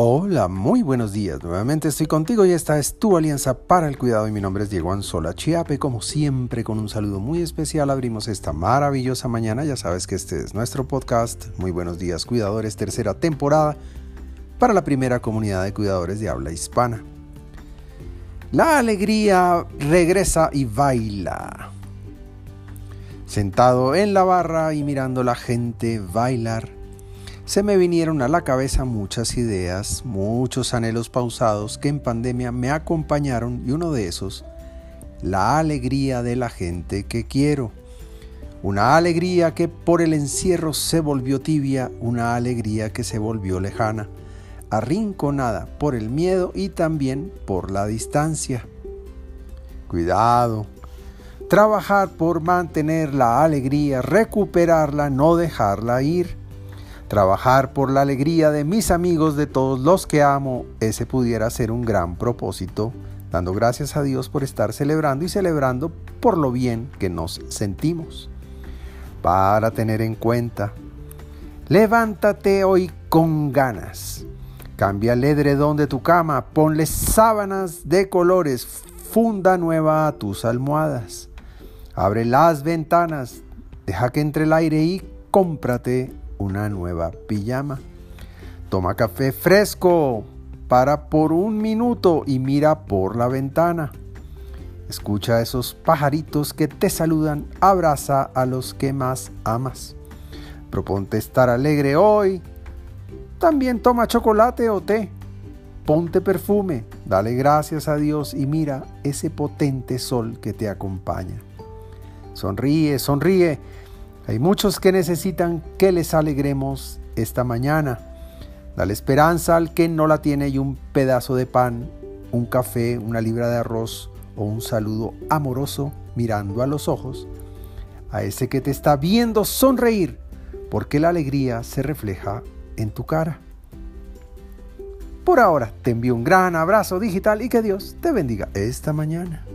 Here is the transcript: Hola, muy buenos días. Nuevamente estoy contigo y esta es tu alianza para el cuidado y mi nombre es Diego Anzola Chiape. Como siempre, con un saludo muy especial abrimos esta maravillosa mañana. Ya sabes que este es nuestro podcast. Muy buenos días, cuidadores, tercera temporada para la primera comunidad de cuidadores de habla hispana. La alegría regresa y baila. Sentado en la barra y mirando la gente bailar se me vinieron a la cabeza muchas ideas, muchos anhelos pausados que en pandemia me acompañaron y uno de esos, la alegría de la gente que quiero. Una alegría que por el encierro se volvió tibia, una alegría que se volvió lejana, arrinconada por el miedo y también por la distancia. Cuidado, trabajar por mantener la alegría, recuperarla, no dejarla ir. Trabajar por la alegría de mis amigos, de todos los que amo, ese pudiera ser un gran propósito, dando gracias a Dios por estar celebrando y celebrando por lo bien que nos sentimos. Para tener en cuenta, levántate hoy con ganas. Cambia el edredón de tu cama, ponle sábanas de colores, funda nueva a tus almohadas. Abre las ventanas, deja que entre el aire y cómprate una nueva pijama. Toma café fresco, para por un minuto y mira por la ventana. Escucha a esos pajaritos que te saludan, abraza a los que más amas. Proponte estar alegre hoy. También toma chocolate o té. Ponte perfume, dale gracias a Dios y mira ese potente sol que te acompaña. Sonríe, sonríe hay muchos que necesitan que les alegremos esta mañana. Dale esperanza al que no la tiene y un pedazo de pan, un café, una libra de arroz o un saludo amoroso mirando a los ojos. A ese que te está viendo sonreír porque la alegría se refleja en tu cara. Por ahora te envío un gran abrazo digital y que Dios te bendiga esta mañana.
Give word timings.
Hola, 0.00 0.46
muy 0.46 0.84
buenos 0.84 1.12
días. 1.12 1.42
Nuevamente 1.42 1.88
estoy 1.88 2.06
contigo 2.06 2.46
y 2.46 2.52
esta 2.52 2.78
es 2.78 3.00
tu 3.00 3.16
alianza 3.16 3.58
para 3.58 3.88
el 3.88 3.98
cuidado 3.98 4.28
y 4.28 4.30
mi 4.30 4.40
nombre 4.40 4.62
es 4.62 4.70
Diego 4.70 4.92
Anzola 4.92 5.34
Chiape. 5.34 5.80
Como 5.80 6.02
siempre, 6.02 6.62
con 6.62 6.78
un 6.78 6.88
saludo 6.88 7.18
muy 7.18 7.42
especial 7.42 7.90
abrimos 7.90 8.28
esta 8.28 8.52
maravillosa 8.52 9.26
mañana. 9.26 9.64
Ya 9.64 9.74
sabes 9.74 10.06
que 10.06 10.14
este 10.14 10.38
es 10.38 10.54
nuestro 10.54 10.86
podcast. 10.86 11.46
Muy 11.58 11.72
buenos 11.72 11.98
días, 11.98 12.26
cuidadores, 12.26 12.76
tercera 12.76 13.14
temporada 13.14 13.76
para 14.60 14.72
la 14.72 14.84
primera 14.84 15.18
comunidad 15.18 15.64
de 15.64 15.74
cuidadores 15.74 16.20
de 16.20 16.28
habla 16.28 16.52
hispana. 16.52 17.02
La 18.52 18.78
alegría 18.78 19.66
regresa 19.80 20.48
y 20.52 20.64
baila. 20.64 21.72
Sentado 23.26 23.96
en 23.96 24.14
la 24.14 24.22
barra 24.22 24.74
y 24.74 24.84
mirando 24.84 25.24
la 25.24 25.34
gente 25.34 25.98
bailar 25.98 26.77
se 27.48 27.62
me 27.62 27.78
vinieron 27.78 28.20
a 28.20 28.28
la 28.28 28.42
cabeza 28.42 28.84
muchas 28.84 29.38
ideas, 29.38 30.04
muchos 30.04 30.74
anhelos 30.74 31.08
pausados 31.08 31.78
que 31.78 31.88
en 31.88 31.98
pandemia 31.98 32.52
me 32.52 32.70
acompañaron 32.70 33.62
y 33.66 33.70
uno 33.70 33.90
de 33.90 34.06
esos, 34.06 34.44
la 35.22 35.58
alegría 35.58 36.22
de 36.22 36.36
la 36.36 36.50
gente 36.50 37.04
que 37.04 37.26
quiero. 37.26 37.72
Una 38.62 38.98
alegría 38.98 39.54
que 39.54 39.66
por 39.66 40.02
el 40.02 40.12
encierro 40.12 40.74
se 40.74 41.00
volvió 41.00 41.40
tibia, 41.40 41.90
una 42.00 42.36
alegría 42.36 42.92
que 42.92 43.02
se 43.02 43.18
volvió 43.18 43.60
lejana, 43.60 44.10
arrinconada 44.68 45.64
por 45.78 45.94
el 45.94 46.10
miedo 46.10 46.52
y 46.54 46.68
también 46.68 47.32
por 47.46 47.70
la 47.70 47.86
distancia. 47.86 48.66
Cuidado, 49.88 50.66
trabajar 51.48 52.10
por 52.10 52.42
mantener 52.42 53.14
la 53.14 53.42
alegría, 53.42 54.02
recuperarla, 54.02 55.08
no 55.08 55.34
dejarla 55.36 56.02
ir. 56.02 56.37
Trabajar 57.08 57.72
por 57.72 57.90
la 57.90 58.02
alegría 58.02 58.50
de 58.50 58.64
mis 58.64 58.90
amigos, 58.90 59.34
de 59.34 59.46
todos 59.46 59.80
los 59.80 60.06
que 60.06 60.22
amo, 60.22 60.66
ese 60.78 61.06
pudiera 61.06 61.48
ser 61.48 61.70
un 61.70 61.82
gran 61.82 62.16
propósito, 62.16 62.92
dando 63.30 63.54
gracias 63.54 63.96
a 63.96 64.02
Dios 64.02 64.28
por 64.28 64.44
estar 64.44 64.74
celebrando 64.74 65.24
y 65.24 65.30
celebrando 65.30 65.90
por 66.20 66.36
lo 66.36 66.52
bien 66.52 66.90
que 66.98 67.08
nos 67.08 67.40
sentimos. 67.48 68.28
Para 69.22 69.70
tener 69.70 70.02
en 70.02 70.16
cuenta, 70.16 70.74
levántate 71.68 72.64
hoy 72.64 72.90
con 73.08 73.52
ganas. 73.52 74.26
Cambia 74.76 75.14
el 75.14 75.24
edredón 75.24 75.78
de 75.78 75.86
tu 75.86 76.02
cama, 76.02 76.44
ponle 76.52 76.84
sábanas 76.84 77.88
de 77.88 78.10
colores, 78.10 78.84
funda 79.10 79.56
nueva 79.56 80.06
a 80.06 80.12
tus 80.12 80.44
almohadas. 80.44 81.30
Abre 81.94 82.26
las 82.26 82.62
ventanas, 82.62 83.40
deja 83.86 84.10
que 84.10 84.20
entre 84.20 84.44
el 84.44 84.52
aire 84.52 84.82
y 84.82 85.02
cómprate 85.30 86.12
una 86.38 86.68
nueva 86.68 87.10
pijama. 87.10 87.78
Toma 88.70 88.94
café 88.94 89.32
fresco, 89.32 90.24
para 90.68 91.08
por 91.08 91.32
un 91.32 91.58
minuto 91.58 92.22
y 92.26 92.38
mira 92.38 92.86
por 92.86 93.16
la 93.16 93.26
ventana. 93.26 93.90
Escucha 94.88 95.36
a 95.36 95.42
esos 95.42 95.74
pajaritos 95.74 96.54
que 96.54 96.68
te 96.68 96.90
saludan, 96.90 97.46
abraza 97.60 98.22
a 98.22 98.46
los 98.46 98.74
que 98.74 98.92
más 98.92 99.32
amas. 99.44 99.96
Proponte 100.70 101.18
estar 101.18 101.48
alegre 101.48 101.96
hoy. 101.96 102.42
También 103.38 103.80
toma 103.80 104.06
chocolate 104.06 104.68
o 104.70 104.80
té. 104.80 105.10
Ponte 105.84 106.20
perfume, 106.20 106.84
dale 107.06 107.34
gracias 107.34 107.88
a 107.88 107.96
Dios 107.96 108.34
y 108.34 108.46
mira 108.46 108.84
ese 109.04 109.30
potente 109.30 109.98
sol 109.98 110.38
que 110.40 110.52
te 110.52 110.68
acompaña. 110.68 111.40
Sonríe, 112.34 112.98
sonríe 112.98 113.58
hay 114.28 114.38
muchos 114.38 114.78
que 114.78 114.92
necesitan 114.92 115.62
que 115.78 115.90
les 115.90 116.12
alegremos 116.12 117.00
esta 117.16 117.44
mañana. 117.44 117.98
Dale 118.76 118.92
esperanza 118.92 119.56
al 119.56 119.72
que 119.72 119.88
no 119.88 120.06
la 120.06 120.20
tiene 120.20 120.48
y 120.48 120.58
un 120.58 120.76
pedazo 120.92 121.34
de 121.34 121.46
pan, 121.46 121.90
un 122.30 122.44
café, 122.44 122.98
una 122.98 123.22
libra 123.22 123.48
de 123.48 123.56
arroz 123.56 124.10
o 124.36 124.44
un 124.44 124.60
saludo 124.60 125.14
amoroso 125.30 125.94
mirando 126.14 126.62
a 126.62 126.66
los 126.66 126.88
ojos. 126.88 127.26
A 128.10 128.22
ese 128.22 128.50
que 128.50 128.60
te 128.60 128.70
está 128.70 128.96
viendo 128.96 129.46
sonreír 129.46 130.18
porque 130.70 131.00
la 131.00 131.08
alegría 131.08 131.62
se 131.62 131.82
refleja 131.82 132.42
en 132.76 132.90
tu 132.90 133.06
cara. 133.06 133.38
Por 135.24 135.40
ahora 135.40 135.72
te 135.80 135.92
envío 135.92 136.14
un 136.14 136.24
gran 136.24 136.54
abrazo 136.54 137.00
digital 137.00 137.40
y 137.40 137.48
que 137.48 137.62
Dios 137.62 137.96
te 138.02 138.12
bendiga 138.12 138.50
esta 138.52 138.92
mañana. 138.92 139.46